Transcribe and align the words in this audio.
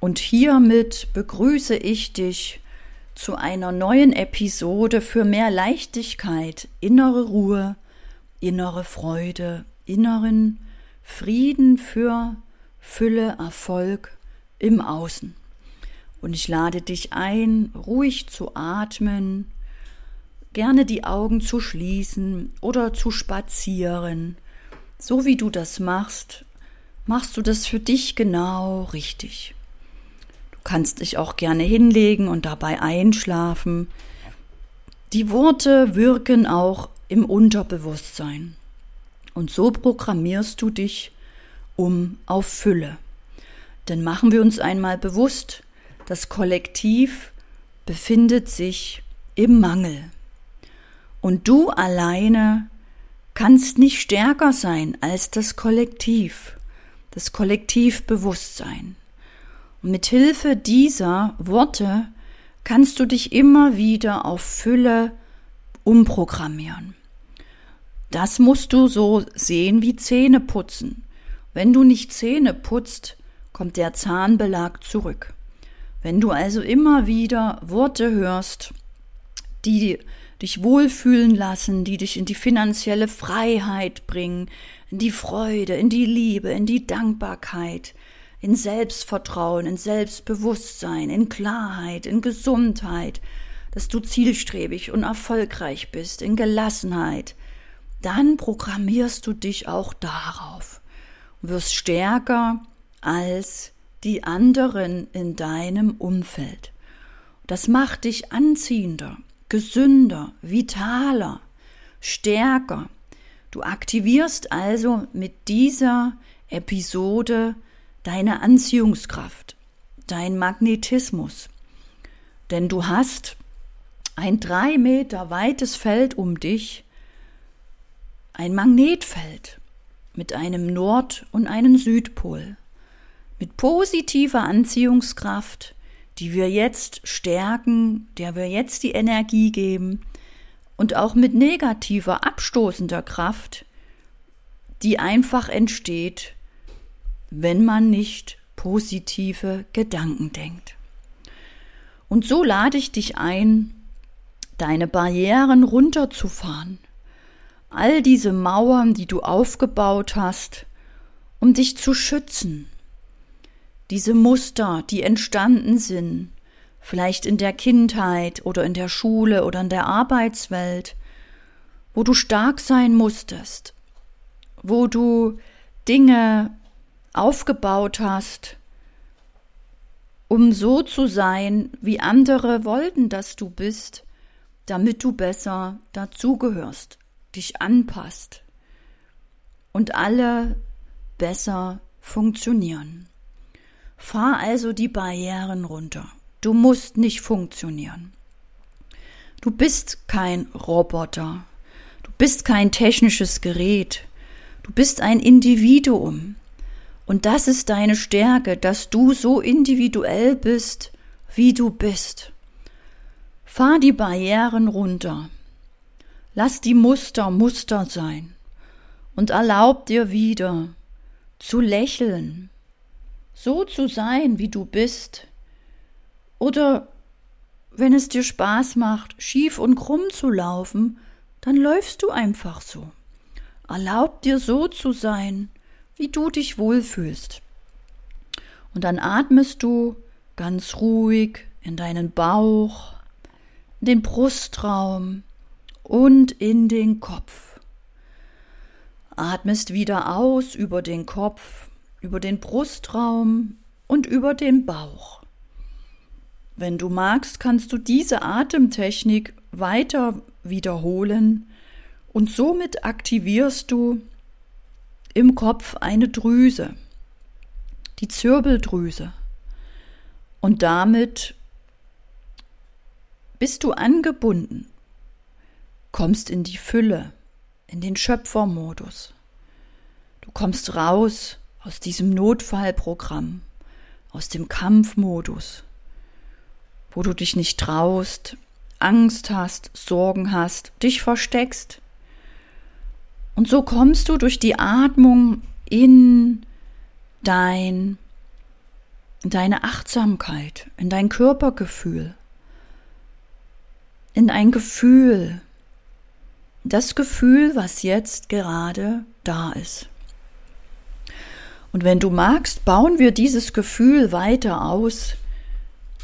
Und 0.00 0.18
hiermit 0.18 1.08
begrüße 1.12 1.76
ich 1.76 2.14
dich 2.14 2.60
zu 3.14 3.34
einer 3.34 3.70
neuen 3.70 4.14
Episode 4.14 5.02
für 5.02 5.26
mehr 5.26 5.50
Leichtigkeit, 5.50 6.68
innere 6.80 7.24
Ruhe, 7.24 7.76
innere 8.40 8.82
Freude, 8.82 9.66
inneren 9.84 10.58
Frieden 11.02 11.76
für 11.76 12.34
Fülle, 12.78 13.36
Erfolg 13.38 14.16
im 14.58 14.80
Außen. 14.80 15.34
Und 16.22 16.32
ich 16.32 16.48
lade 16.48 16.80
dich 16.80 17.12
ein, 17.12 17.70
ruhig 17.74 18.28
zu 18.28 18.54
atmen, 18.54 19.50
gerne 20.54 20.86
die 20.86 21.04
Augen 21.04 21.42
zu 21.42 21.60
schließen 21.60 22.52
oder 22.62 22.94
zu 22.94 23.10
spazieren. 23.10 24.36
So 24.98 25.26
wie 25.26 25.36
du 25.36 25.50
das 25.50 25.78
machst, 25.78 26.46
machst 27.04 27.36
du 27.36 27.42
das 27.42 27.66
für 27.66 27.80
dich 27.80 28.16
genau 28.16 28.84
richtig. 28.84 29.54
Kannst 30.64 31.00
dich 31.00 31.18
auch 31.18 31.36
gerne 31.36 31.62
hinlegen 31.62 32.28
und 32.28 32.46
dabei 32.46 32.80
einschlafen. 32.80 33.88
Die 35.12 35.30
Worte 35.30 35.94
wirken 35.94 36.46
auch 36.46 36.88
im 37.08 37.24
Unterbewusstsein. 37.24 38.54
Und 39.34 39.50
so 39.50 39.70
programmierst 39.70 40.60
du 40.60 40.70
dich 40.70 41.12
um 41.76 42.18
auf 42.26 42.46
Fülle. 42.46 42.98
Denn 43.88 44.04
machen 44.04 44.32
wir 44.32 44.42
uns 44.42 44.58
einmal 44.58 44.98
bewusst, 44.98 45.62
das 46.06 46.28
Kollektiv 46.28 47.32
befindet 47.86 48.48
sich 48.48 49.02
im 49.34 49.60
Mangel. 49.60 50.10
Und 51.20 51.48
du 51.48 51.70
alleine 51.70 52.68
kannst 53.34 53.78
nicht 53.78 54.00
stärker 54.00 54.52
sein 54.52 54.96
als 55.00 55.30
das 55.30 55.56
Kollektiv, 55.56 56.56
das 57.10 57.32
Kollektivbewusstsein. 57.32 58.96
Und 59.82 59.90
mit 59.90 60.06
Hilfe 60.06 60.56
dieser 60.56 61.34
Worte 61.38 62.08
kannst 62.64 63.00
du 63.00 63.06
dich 63.06 63.32
immer 63.32 63.76
wieder 63.76 64.24
auf 64.24 64.42
Fülle 64.42 65.12
umprogrammieren. 65.84 66.94
Das 68.10 68.38
musst 68.38 68.72
du 68.72 68.88
so 68.88 69.24
sehen 69.34 69.82
wie 69.82 69.96
Zähne 69.96 70.40
putzen. 70.40 71.04
Wenn 71.54 71.72
du 71.72 71.84
nicht 71.84 72.12
Zähne 72.12 72.54
putzt, 72.54 73.16
kommt 73.52 73.76
der 73.76 73.92
Zahnbelag 73.92 74.82
zurück. 74.82 75.34
Wenn 76.02 76.20
du 76.20 76.30
also 76.30 76.60
immer 76.60 77.06
wieder 77.06 77.60
Worte 77.62 78.10
hörst, 78.10 78.72
die 79.64 79.98
dich 80.40 80.62
wohlfühlen 80.62 81.34
lassen, 81.34 81.84
die 81.84 81.98
dich 81.98 82.16
in 82.16 82.24
die 82.24 82.34
finanzielle 82.34 83.08
Freiheit 83.08 84.06
bringen, 84.06 84.48
in 84.90 84.98
die 84.98 85.10
Freude, 85.10 85.74
in 85.74 85.88
die 85.88 86.06
Liebe, 86.06 86.50
in 86.50 86.66
die 86.66 86.86
Dankbarkeit, 86.86 87.94
in 88.40 88.56
Selbstvertrauen, 88.56 89.66
in 89.66 89.76
Selbstbewusstsein, 89.76 91.10
in 91.10 91.28
Klarheit, 91.28 92.06
in 92.06 92.20
Gesundheit, 92.20 93.20
dass 93.72 93.88
du 93.88 94.00
zielstrebig 94.00 94.90
und 94.90 95.02
erfolgreich 95.02 95.92
bist, 95.92 96.22
in 96.22 96.36
Gelassenheit, 96.36 97.36
dann 98.02 98.36
programmierst 98.36 99.26
du 99.26 99.32
dich 99.32 99.68
auch 99.68 99.92
darauf 99.92 100.80
und 101.42 101.50
wirst 101.50 101.74
stärker 101.74 102.62
als 103.00 103.72
die 104.04 104.24
anderen 104.24 105.08
in 105.12 105.36
deinem 105.36 105.92
Umfeld. 105.92 106.72
Das 107.46 107.68
macht 107.68 108.04
dich 108.04 108.32
anziehender, 108.32 109.18
gesünder, 109.48 110.32
vitaler, 110.40 111.40
stärker. 112.00 112.88
Du 113.50 113.62
aktivierst 113.62 114.52
also 114.52 115.06
mit 115.12 115.48
dieser 115.48 116.14
Episode 116.48 117.54
deine 118.02 118.42
Anziehungskraft, 118.42 119.56
dein 120.06 120.38
Magnetismus. 120.38 121.48
Denn 122.50 122.68
du 122.68 122.86
hast 122.86 123.36
ein 124.16 124.40
drei 124.40 124.78
Meter 124.78 125.30
weites 125.30 125.76
Feld 125.76 126.16
um 126.18 126.40
dich, 126.40 126.84
ein 128.32 128.54
Magnetfeld 128.54 129.60
mit 130.14 130.32
einem 130.32 130.66
Nord- 130.66 131.26
und 131.30 131.46
einem 131.46 131.76
Südpol, 131.76 132.56
mit 133.38 133.56
positiver 133.56 134.42
Anziehungskraft, 134.42 135.74
die 136.18 136.32
wir 136.32 136.50
jetzt 136.50 137.00
stärken, 137.04 138.08
der 138.18 138.34
wir 138.34 138.48
jetzt 138.48 138.82
die 138.82 138.92
Energie 138.92 139.52
geben, 139.52 140.02
und 140.76 140.96
auch 140.96 141.14
mit 141.14 141.34
negativer, 141.34 142.24
abstoßender 142.24 143.02
Kraft, 143.02 143.66
die 144.82 144.98
einfach 144.98 145.50
entsteht, 145.50 146.34
wenn 147.30 147.64
man 147.64 147.90
nicht 147.90 148.38
positive 148.56 149.64
Gedanken 149.72 150.32
denkt. 150.32 150.74
Und 152.08 152.26
so 152.26 152.42
lade 152.42 152.76
ich 152.76 152.92
dich 152.92 153.16
ein, 153.16 153.72
deine 154.58 154.86
Barrieren 154.86 155.62
runterzufahren, 155.62 156.78
all 157.70 158.02
diese 158.02 158.32
Mauern, 158.32 158.94
die 158.94 159.06
du 159.06 159.20
aufgebaut 159.20 160.16
hast, 160.16 160.66
um 161.38 161.54
dich 161.54 161.76
zu 161.76 161.94
schützen, 161.94 162.68
diese 163.90 164.12
Muster, 164.12 164.84
die 164.90 165.02
entstanden 165.02 165.78
sind, 165.78 166.30
vielleicht 166.80 167.26
in 167.26 167.36
der 167.36 167.52
Kindheit 167.52 168.44
oder 168.44 168.64
in 168.64 168.74
der 168.74 168.88
Schule 168.88 169.44
oder 169.44 169.60
in 169.60 169.68
der 169.68 169.86
Arbeitswelt, 169.86 170.96
wo 171.94 172.02
du 172.02 172.14
stark 172.14 172.60
sein 172.60 172.94
musstest, 172.94 173.74
wo 174.62 174.86
du 174.86 175.38
Dinge 175.88 176.50
aufgebaut 177.12 178.00
hast, 178.00 178.56
um 180.28 180.52
so 180.52 180.82
zu 180.82 181.06
sein, 181.06 181.70
wie 181.80 182.00
andere 182.00 182.64
wollten, 182.64 183.08
dass 183.08 183.36
du 183.36 183.50
bist, 183.50 184.04
damit 184.66 185.02
du 185.02 185.12
besser 185.12 185.78
dazugehörst, 185.92 186.98
dich 187.34 187.60
anpasst 187.60 188.42
und 189.72 189.94
alle 189.94 190.56
besser 191.18 191.80
funktionieren. 192.00 193.08
Fahr 193.96 194.38
also 194.38 194.72
die 194.72 194.88
Barrieren 194.88 195.64
runter. 195.64 196.08
Du 196.40 196.54
musst 196.54 196.96
nicht 196.96 197.20
funktionieren. 197.20 198.12
Du 199.40 199.50
bist 199.50 200.08
kein 200.08 200.46
Roboter. 200.54 201.44
Du 202.02 202.10
bist 202.16 202.44
kein 202.44 202.72
technisches 202.72 203.40
Gerät. 203.40 204.04
Du 204.62 204.72
bist 204.72 205.00
ein 205.00 205.20
Individuum. 205.20 206.36
Und 207.10 207.26
das 207.26 207.48
ist 207.48 207.70
deine 207.70 207.96
Stärke, 207.96 208.56
dass 208.56 208.88
du 208.88 209.14
so 209.14 209.40
individuell 209.40 210.36
bist, 210.36 210.92
wie 211.34 211.52
du 211.52 211.70
bist. 211.70 212.30
Fahr 213.44 213.80
die 213.80 213.90
Barrieren 213.90 214.68
runter. 214.68 215.28
Lass 216.36 216.60
die 216.60 216.72
Muster 216.72 217.32
Muster 217.32 217.84
sein. 217.86 218.36
Und 219.16 219.30
erlaub 219.30 219.86
dir 219.86 220.12
wieder 220.12 220.68
zu 221.40 221.58
lächeln, 221.60 222.48
so 223.34 223.64
zu 223.64 223.88
sein, 223.88 224.38
wie 224.38 224.46
du 224.48 224.64
bist. 224.64 225.26
Oder 226.38 226.86
wenn 227.72 227.92
es 227.92 228.08
dir 228.08 228.22
Spaß 228.22 228.76
macht, 228.76 229.20
schief 229.20 229.58
und 229.58 229.74
krumm 229.74 230.02
zu 230.12 230.30
laufen, 230.30 230.98
dann 231.40 231.56
läufst 231.56 232.04
du 232.04 232.10
einfach 232.10 232.60
so. 232.60 232.86
Erlaub 233.68 234.22
dir 234.22 234.38
so 234.38 234.68
zu 234.68 234.92
sein, 234.92 235.50
wie 236.00 236.08
du 236.08 236.30
dich 236.30 236.58
wohlfühlst. 236.58 237.42
Und 238.74 238.84
dann 238.84 238.98
atmest 238.98 239.62
du 239.62 239.96
ganz 240.34 240.76
ruhig 240.76 241.40
in 241.60 241.76
deinen 241.76 242.10
Bauch, 242.10 242.94
in 243.80 243.86
den 243.86 244.02
Brustraum 244.02 245.22
und 245.82 246.32
in 246.32 246.68
den 246.68 247.00
Kopf. 247.00 247.60
Atmest 249.14 249.74
wieder 249.74 250.16
aus 250.16 250.54
über 250.54 250.82
den 250.82 251.04
Kopf 251.06 251.70
über 252.00 252.18
den 252.18 252.40
Brustraum 252.40 253.56
und 253.86 254.06
über 254.06 254.34
den 254.34 254.66
Bauch. 254.66 255.22
Wenn 256.56 256.78
du 256.78 256.88
magst, 256.88 257.40
kannst 257.40 257.72
du 257.72 257.78
diese 257.78 258.22
Atemtechnik 258.22 259.34
weiter 259.52 260.20
wiederholen 260.42 261.46
und 262.12 262.30
somit 262.30 262.84
aktivierst 262.84 263.70
du 263.70 264.00
im 265.14 265.34
Kopf 265.34 265.76
eine 265.76 266.08
Drüse, 266.08 266.74
die 267.98 268.08
Zirbeldrüse. 268.08 269.12
Und 270.40 270.62
damit 270.62 271.34
bist 273.38 273.64
du 273.64 273.72
angebunden, 273.72 274.68
kommst 275.92 276.30
in 276.30 276.44
die 276.44 276.56
Fülle, 276.56 277.12
in 277.66 277.80
den 277.80 277.96
Schöpfermodus. 277.96 279.14
Du 280.20 280.30
kommst 280.30 280.74
raus 280.74 281.38
aus 281.62 281.80
diesem 281.80 282.10
Notfallprogramm, 282.10 283.42
aus 284.10 284.28
dem 284.28 284.48
Kampfmodus, 284.48 285.64
wo 286.90 287.02
du 287.02 287.14
dich 287.14 287.36
nicht 287.36 287.58
traust, 287.58 288.36
Angst 288.78 289.30
hast, 289.30 289.70
Sorgen 289.74 290.32
hast, 290.32 290.72
dich 290.82 291.02
versteckst. 291.02 291.80
Und 293.34 293.48
so 293.48 293.62
kommst 293.62 294.08
du 294.08 294.16
durch 294.16 294.38
die 294.38 294.58
Atmung 294.58 295.42
in 295.68 296.42
dein 297.22 297.98
in 299.22 299.30
deine 299.30 299.64
Achtsamkeit, 299.64 300.70
in 300.76 300.88
dein 300.88 301.08
Körpergefühl, 301.08 302.14
in 304.14 304.30
ein 304.30 304.50
Gefühl, 304.50 305.40
das 306.64 306.94
Gefühl, 306.94 307.54
was 307.54 307.82
jetzt 307.82 308.28
gerade 308.28 309.04
da 309.24 309.52
ist. 309.52 309.88
Und 311.72 311.84
wenn 311.84 312.00
du 312.00 312.10
magst, 312.10 312.64
bauen 312.64 312.98
wir 312.98 313.12
dieses 313.12 313.52
Gefühl 313.52 314.10
weiter 314.10 314.64
aus 314.64 315.14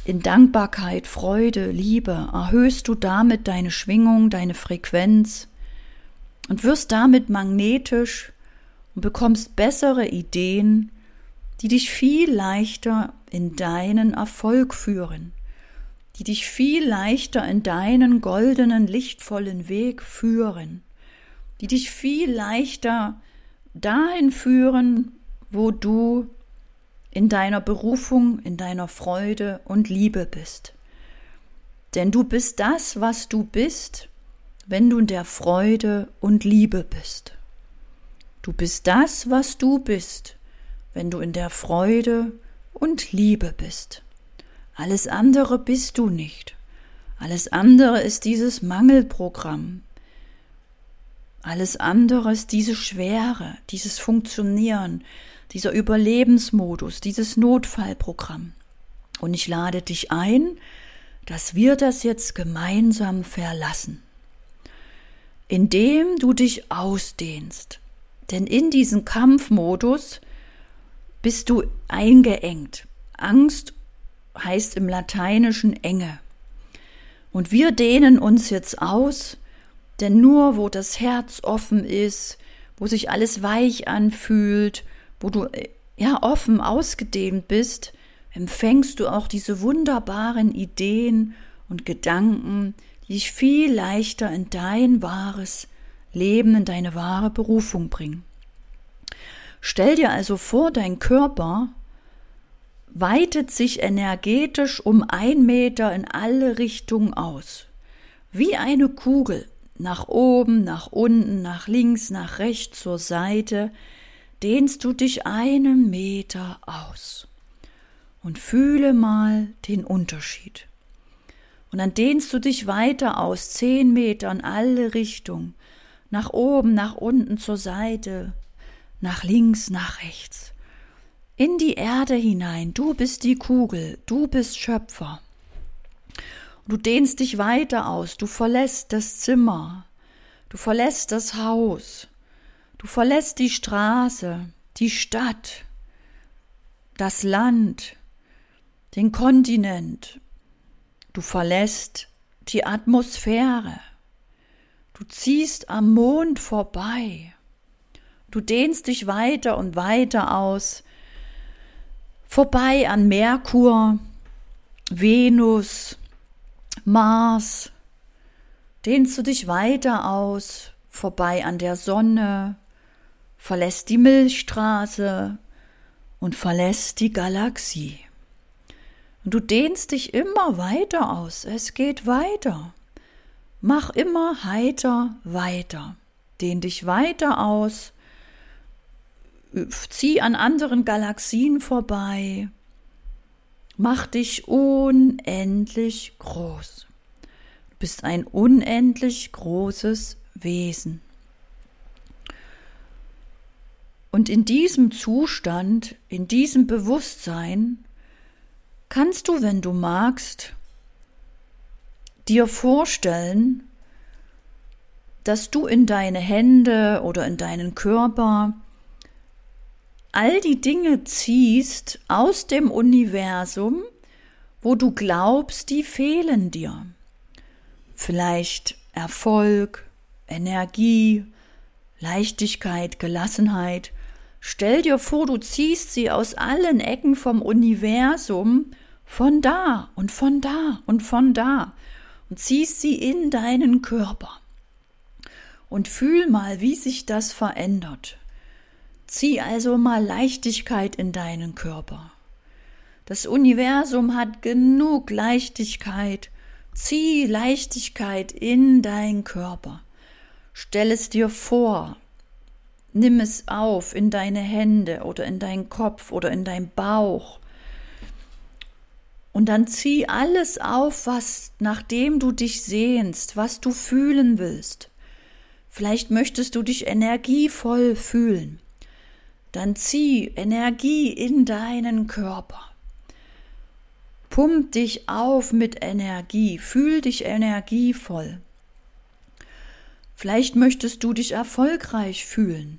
in 0.04 0.22
Dankbarkeit, 0.22 1.06
Freude, 1.06 1.70
Liebe, 1.70 2.28
erhöhst 2.32 2.86
du 2.86 2.94
damit 2.94 3.48
deine 3.48 3.72
Schwingung, 3.72 4.30
deine 4.30 4.54
Frequenz 4.54 5.48
und 6.48 6.64
wirst 6.64 6.92
damit 6.92 7.28
magnetisch 7.28 8.32
und 8.94 9.02
bekommst 9.02 9.56
bessere 9.56 10.08
Ideen, 10.08 10.90
die 11.60 11.68
dich 11.68 11.90
viel 11.90 12.30
leichter 12.32 13.12
in 13.30 13.56
deinen 13.56 14.14
Erfolg 14.14 14.74
führen, 14.74 15.32
die 16.16 16.24
dich 16.24 16.46
viel 16.46 16.86
leichter 16.86 17.46
in 17.46 17.62
deinen 17.62 18.20
goldenen, 18.20 18.86
lichtvollen 18.86 19.68
Weg 19.68 20.02
führen, 20.02 20.82
die 21.60 21.66
dich 21.66 21.90
viel 21.90 22.30
leichter 22.30 23.20
dahin 23.74 24.30
führen, 24.30 25.12
wo 25.50 25.70
du 25.70 26.28
in 27.10 27.28
deiner 27.28 27.60
Berufung, 27.60 28.40
in 28.40 28.56
deiner 28.56 28.88
Freude 28.88 29.60
und 29.64 29.88
Liebe 29.88 30.26
bist. 30.26 30.74
Denn 31.94 32.10
du 32.10 32.24
bist 32.24 32.60
das, 32.60 33.00
was 33.00 33.28
du 33.28 33.44
bist, 33.44 34.10
wenn 34.66 34.90
du 34.90 34.98
in 34.98 35.06
der 35.06 35.24
Freude 35.24 36.08
und 36.20 36.44
Liebe 36.44 36.84
bist. 36.84 37.32
Du 38.42 38.52
bist 38.52 38.86
das, 38.86 39.30
was 39.30 39.58
du 39.58 39.78
bist, 39.78 40.36
wenn 40.92 41.10
du 41.10 41.20
in 41.20 41.32
der 41.32 41.50
Freude 41.50 42.32
und 42.72 43.12
Liebe 43.12 43.54
bist. 43.56 44.02
Alles 44.74 45.06
andere 45.06 45.58
bist 45.58 45.98
du 45.98 46.10
nicht. 46.10 46.56
Alles 47.18 47.48
andere 47.48 48.02
ist 48.02 48.24
dieses 48.24 48.60
Mangelprogramm. 48.60 49.82
Alles 51.42 51.76
andere 51.76 52.32
ist 52.32 52.50
diese 52.52 52.74
Schwere, 52.74 53.56
dieses 53.70 53.98
Funktionieren, 53.98 55.04
dieser 55.52 55.70
Überlebensmodus, 55.70 57.00
dieses 57.00 57.36
Notfallprogramm. 57.36 58.52
Und 59.20 59.32
ich 59.32 59.46
lade 59.46 59.80
dich 59.80 60.10
ein, 60.10 60.58
dass 61.24 61.54
wir 61.54 61.76
das 61.76 62.02
jetzt 62.02 62.34
gemeinsam 62.34 63.24
verlassen, 63.24 64.02
indem 65.48 66.18
du 66.18 66.32
dich 66.32 66.70
ausdehnst. 66.70 67.80
Denn 68.30 68.46
in 68.46 68.70
diesem 68.70 69.04
Kampfmodus 69.04 70.20
bist 71.22 71.48
du 71.50 71.64
eingeengt. 71.88 72.86
Angst 73.16 73.72
heißt 74.36 74.76
im 74.76 74.88
Lateinischen 74.88 75.82
Enge. 75.82 76.18
Und 77.32 77.52
wir 77.52 77.70
dehnen 77.70 78.18
uns 78.18 78.50
jetzt 78.50 78.80
aus, 78.82 79.36
denn 80.00 80.20
nur 80.20 80.56
wo 80.56 80.68
das 80.68 81.00
Herz 81.00 81.40
offen 81.42 81.84
ist, 81.84 82.38
wo 82.76 82.86
sich 82.86 83.10
alles 83.10 83.42
weich 83.42 83.88
anfühlt, 83.88 84.84
wo 85.20 85.30
du 85.30 85.44
äh, 85.44 85.68
ja 85.96 86.22
offen 86.22 86.60
ausgedehnt 86.60 87.48
bist, 87.48 87.92
empfängst 88.32 89.00
du 89.00 89.08
auch 89.08 89.28
diese 89.28 89.60
wunderbaren 89.62 90.54
Ideen 90.54 91.34
und 91.68 91.86
Gedanken, 91.86 92.74
dich 93.08 93.32
viel 93.32 93.72
leichter 93.72 94.30
in 94.30 94.50
dein 94.50 95.02
wahres 95.02 95.68
Leben, 96.12 96.54
in 96.54 96.64
deine 96.64 96.94
wahre 96.94 97.30
Berufung 97.30 97.88
bringen. 97.88 98.24
Stell 99.60 99.96
dir 99.96 100.10
also 100.10 100.36
vor, 100.36 100.70
dein 100.70 100.98
Körper 100.98 101.68
weitet 102.88 103.50
sich 103.50 103.82
energetisch 103.82 104.80
um 104.80 105.04
ein 105.08 105.44
Meter 105.44 105.94
in 105.94 106.06
alle 106.06 106.58
Richtungen 106.58 107.14
aus, 107.14 107.66
wie 108.32 108.56
eine 108.56 108.88
Kugel, 108.88 109.48
nach 109.78 110.08
oben, 110.08 110.64
nach 110.64 110.86
unten, 110.92 111.42
nach 111.42 111.68
links, 111.68 112.10
nach 112.10 112.38
rechts, 112.38 112.80
zur 112.80 112.98
Seite, 112.98 113.70
dehnst 114.42 114.84
du 114.84 114.92
dich 114.92 115.26
einen 115.26 115.90
Meter 115.90 116.58
aus 116.62 117.28
und 118.22 118.38
fühle 118.38 118.94
mal 118.94 119.48
den 119.68 119.84
Unterschied. 119.84 120.66
Und 121.76 121.80
dann 121.80 121.92
dehnst 121.92 122.32
du 122.32 122.38
dich 122.38 122.66
weiter 122.66 123.20
aus, 123.20 123.50
zehn 123.50 123.92
Meter 123.92 124.30
in 124.30 124.40
alle 124.40 124.94
Richtungen, 124.94 125.54
nach 126.08 126.30
oben, 126.30 126.72
nach 126.72 126.94
unten, 126.94 127.36
zur 127.36 127.58
Seite, 127.58 128.32
nach 129.02 129.24
links, 129.24 129.68
nach 129.68 130.00
rechts. 130.02 130.54
In 131.36 131.58
die 131.58 131.74
Erde 131.74 132.14
hinein, 132.14 132.72
du 132.72 132.94
bist 132.94 133.24
die 133.24 133.34
Kugel, 133.34 133.98
du 134.06 134.26
bist 134.26 134.58
Schöpfer. 134.58 135.20
Du 136.66 136.78
dehnst 136.78 137.20
dich 137.20 137.36
weiter 137.36 137.90
aus, 137.90 138.16
du 138.16 138.26
verlässt 138.26 138.94
das 138.94 139.18
Zimmer, 139.18 139.84
du 140.48 140.56
verlässt 140.56 141.12
das 141.12 141.34
Haus, 141.34 142.08
Du 142.78 142.86
verlässt 142.86 143.38
die 143.38 143.50
Straße, 143.50 144.48
die 144.78 144.88
Stadt, 144.88 145.66
das 146.96 147.22
Land, 147.22 147.96
den 148.94 149.12
Kontinent. 149.12 150.20
Du 151.16 151.22
verlässt 151.22 152.08
die 152.48 152.66
Atmosphäre. 152.66 153.80
Du 154.92 155.02
ziehst 155.04 155.70
am 155.70 155.94
Mond 155.94 156.38
vorbei. 156.38 157.32
Du 158.30 158.42
dehnst 158.42 158.86
dich 158.86 159.06
weiter 159.06 159.56
und 159.56 159.76
weiter 159.76 160.36
aus, 160.36 160.84
vorbei 162.28 162.86
an 162.86 163.08
Merkur, 163.08 163.98
Venus, 164.90 165.96
Mars. 166.84 167.72
Dehnst 168.84 169.16
du 169.16 169.22
dich 169.22 169.46
weiter 169.46 170.10
aus, 170.10 170.72
vorbei 170.86 171.46
an 171.46 171.56
der 171.56 171.76
Sonne, 171.76 172.56
verlässt 173.38 173.88
die 173.88 173.96
Milchstraße 173.96 175.38
und 176.20 176.34
verlässt 176.34 177.00
die 177.00 177.10
Galaxie. 177.10 178.05
Und 179.26 179.34
du 179.34 179.40
dehnst 179.40 179.90
dich 179.90 180.14
immer 180.14 180.56
weiter 180.56 181.10
aus. 181.18 181.44
Es 181.44 181.74
geht 181.74 182.06
weiter. 182.06 182.72
Mach 183.60 183.90
immer 183.90 184.44
heiter 184.44 185.16
weiter. 185.24 185.96
Dehn 186.40 186.60
dich 186.60 186.86
weiter 186.86 187.40
aus. 187.40 187.92
Zieh 189.90 190.20
an 190.20 190.36
anderen 190.36 190.84
Galaxien 190.84 191.60
vorbei. 191.60 192.50
Mach 193.76 194.06
dich 194.06 194.46
unendlich 194.46 196.12
groß. 196.20 196.86
Du 197.70 197.76
bist 197.80 198.04
ein 198.04 198.22
unendlich 198.28 199.32
großes 199.32 200.18
Wesen. 200.34 201.00
Und 204.12 204.28
in 204.28 204.44
diesem 204.44 204.92
Zustand, 204.92 205.96
in 206.08 206.28
diesem 206.28 206.68
Bewusstsein, 206.68 207.85
kannst 208.88 209.28
du, 209.28 209.42
wenn 209.42 209.60
du 209.60 209.72
magst, 209.72 210.54
dir 212.28 212.46
vorstellen, 212.46 213.62
dass 215.24 215.50
du 215.50 215.66
in 215.66 215.86
deine 215.86 216.20
Hände 216.20 217.00
oder 217.02 217.26
in 217.26 217.36
deinen 217.36 217.74
Körper 217.74 218.54
all 220.12 220.40
die 220.40 220.60
Dinge 220.60 221.04
ziehst 221.04 221.98
aus 222.08 222.46
dem 222.46 222.70
Universum, 222.70 223.82
wo 224.62 224.74
du 224.74 224.92
glaubst, 224.92 225.68
die 225.70 225.82
fehlen 225.82 226.50
dir. 226.50 226.86
Vielleicht 227.94 228.78
Erfolg, 228.92 229.88
Energie, 230.26 231.26
Leichtigkeit, 231.98 232.98
Gelassenheit, 232.98 233.92
Stell 234.48 234.82
dir 234.82 235.00
vor, 235.00 235.26
du 235.26 235.38
ziehst 235.38 235.92
sie 235.92 236.08
aus 236.08 236.34
allen 236.34 236.78
Ecken 236.78 237.16
vom 237.16 237.42
Universum 237.42 238.66
von 239.04 239.42
da 239.42 239.90
und 239.96 240.12
von 240.12 240.40
da 240.40 240.82
und 240.86 241.02
von 241.02 241.34
da 241.34 241.72
und 242.30 242.38
ziehst 242.38 242.80
sie 242.80 242.94
in 242.94 243.30
deinen 243.30 243.82
Körper. 243.82 244.40
Und 245.68 245.88
fühl 245.88 246.30
mal, 246.30 246.60
wie 246.60 246.76
sich 246.76 247.06
das 247.06 247.32
verändert. 247.32 248.18
Zieh 249.08 249.40
also 249.40 249.78
mal 249.78 250.04
Leichtigkeit 250.04 250.94
in 250.94 251.10
deinen 251.10 251.56
Körper. 251.56 252.12
Das 253.06 253.26
Universum 253.26 254.14
hat 254.14 254.42
genug 254.42 255.10
Leichtigkeit. 255.10 256.30
Zieh 256.72 257.26
Leichtigkeit 257.26 258.30
in 258.30 258.80
deinen 258.80 259.24
Körper. 259.24 259.82
Stell 260.52 260.92
es 260.92 261.10
dir 261.10 261.30
vor, 261.30 261.96
Nimm 262.98 263.20
es 263.20 263.46
auf 263.46 263.94
in 263.94 264.08
deine 264.08 264.40
Hände 264.40 265.02
oder 265.02 265.26
in 265.26 265.38
deinen 265.38 265.68
Kopf 265.68 266.12
oder 266.12 266.30
in 266.30 266.44
deinen 266.44 266.70
Bauch. 266.74 267.40
Und 269.32 269.50
dann 269.50 269.66
zieh 269.66 270.08
alles 270.08 270.56
auf, 270.56 271.06
was 271.06 271.52
nachdem 271.58 272.20
du 272.20 272.32
dich 272.32 272.62
sehnst, 272.62 273.36
was 273.36 273.60
du 273.60 273.72
fühlen 273.72 274.38
willst. 274.38 274.88
Vielleicht 275.68 276.10
möchtest 276.10 276.54
du 276.54 276.62
dich 276.62 276.86
energievoll 276.86 277.96
fühlen. 277.96 278.60
Dann 279.52 279.76
zieh 279.76 280.28
Energie 280.34 281.12
in 281.12 281.44
deinen 281.44 282.06
Körper. 282.06 282.62
Pump 284.30 284.72
dich 284.72 285.06
auf 285.06 285.52
mit 285.52 285.84
Energie, 285.84 286.56
fühl 286.56 287.02
dich 287.02 287.26
energievoll. 287.26 288.40
Vielleicht 290.14 290.56
möchtest 290.56 291.04
du 291.04 291.12
dich 291.12 291.32
erfolgreich 291.32 292.24
fühlen. 292.24 292.78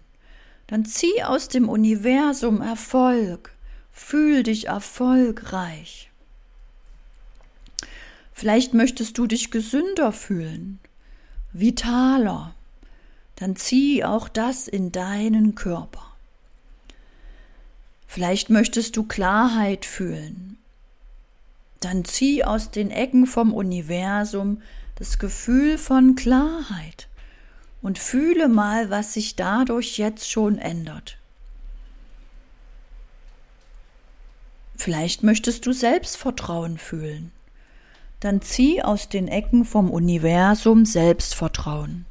Dann 0.67 0.86
zieh 0.86 1.24
aus 1.24 1.47
dem 1.47 1.69
Universum 1.69 2.62
Erfolg. 2.62 3.53
Fühl 3.91 4.43
dich 4.43 4.67
erfolgreich. 4.67 6.12
Vielleicht 8.33 8.74
möchtest 8.74 9.17
du 9.17 9.25
dich 9.25 9.50
gesünder 9.50 10.12
fühlen, 10.12 10.79
vitaler. 11.53 12.53
Dann 13.38 13.55
zieh 13.55 14.03
auch 14.03 14.29
das 14.29 14.67
in 14.67 14.91
deinen 14.91 15.55
Körper. 15.55 16.13
Vielleicht 18.05 18.50
möchtest 18.50 18.95
du 18.97 19.03
Klarheit 19.03 19.86
fühlen. 19.86 20.57
Dann 21.79 22.05
zieh 22.05 22.43
aus 22.43 22.71
den 22.71 22.91
Ecken 22.91 23.25
vom 23.25 23.53
Universum 23.53 24.62
das 24.95 25.17
Gefühl 25.17 25.77
von 25.77 26.15
Klarheit 26.15 27.07
und 27.81 28.00
fühle 28.00 28.48
mal, 28.48 28.89
was 28.89 29.13
sich 29.13 29.36
dadurch 29.36 29.98
jetzt 29.98 30.29
schon 30.29 30.57
ändert. 30.57 31.17
Vielleicht 34.75 35.24
möchtest 35.24 35.65
du 35.65 35.74
Selbstvertrauen 35.74 36.77
fühlen. 36.77 37.31
Dann 38.19 38.41
zieh 38.41 38.81
aus 38.81 39.10
den 39.10 39.27
Ecken 39.27 39.65
vom 39.65 39.89
Universum 39.89 40.86
Selbstvertrauen 40.86 42.05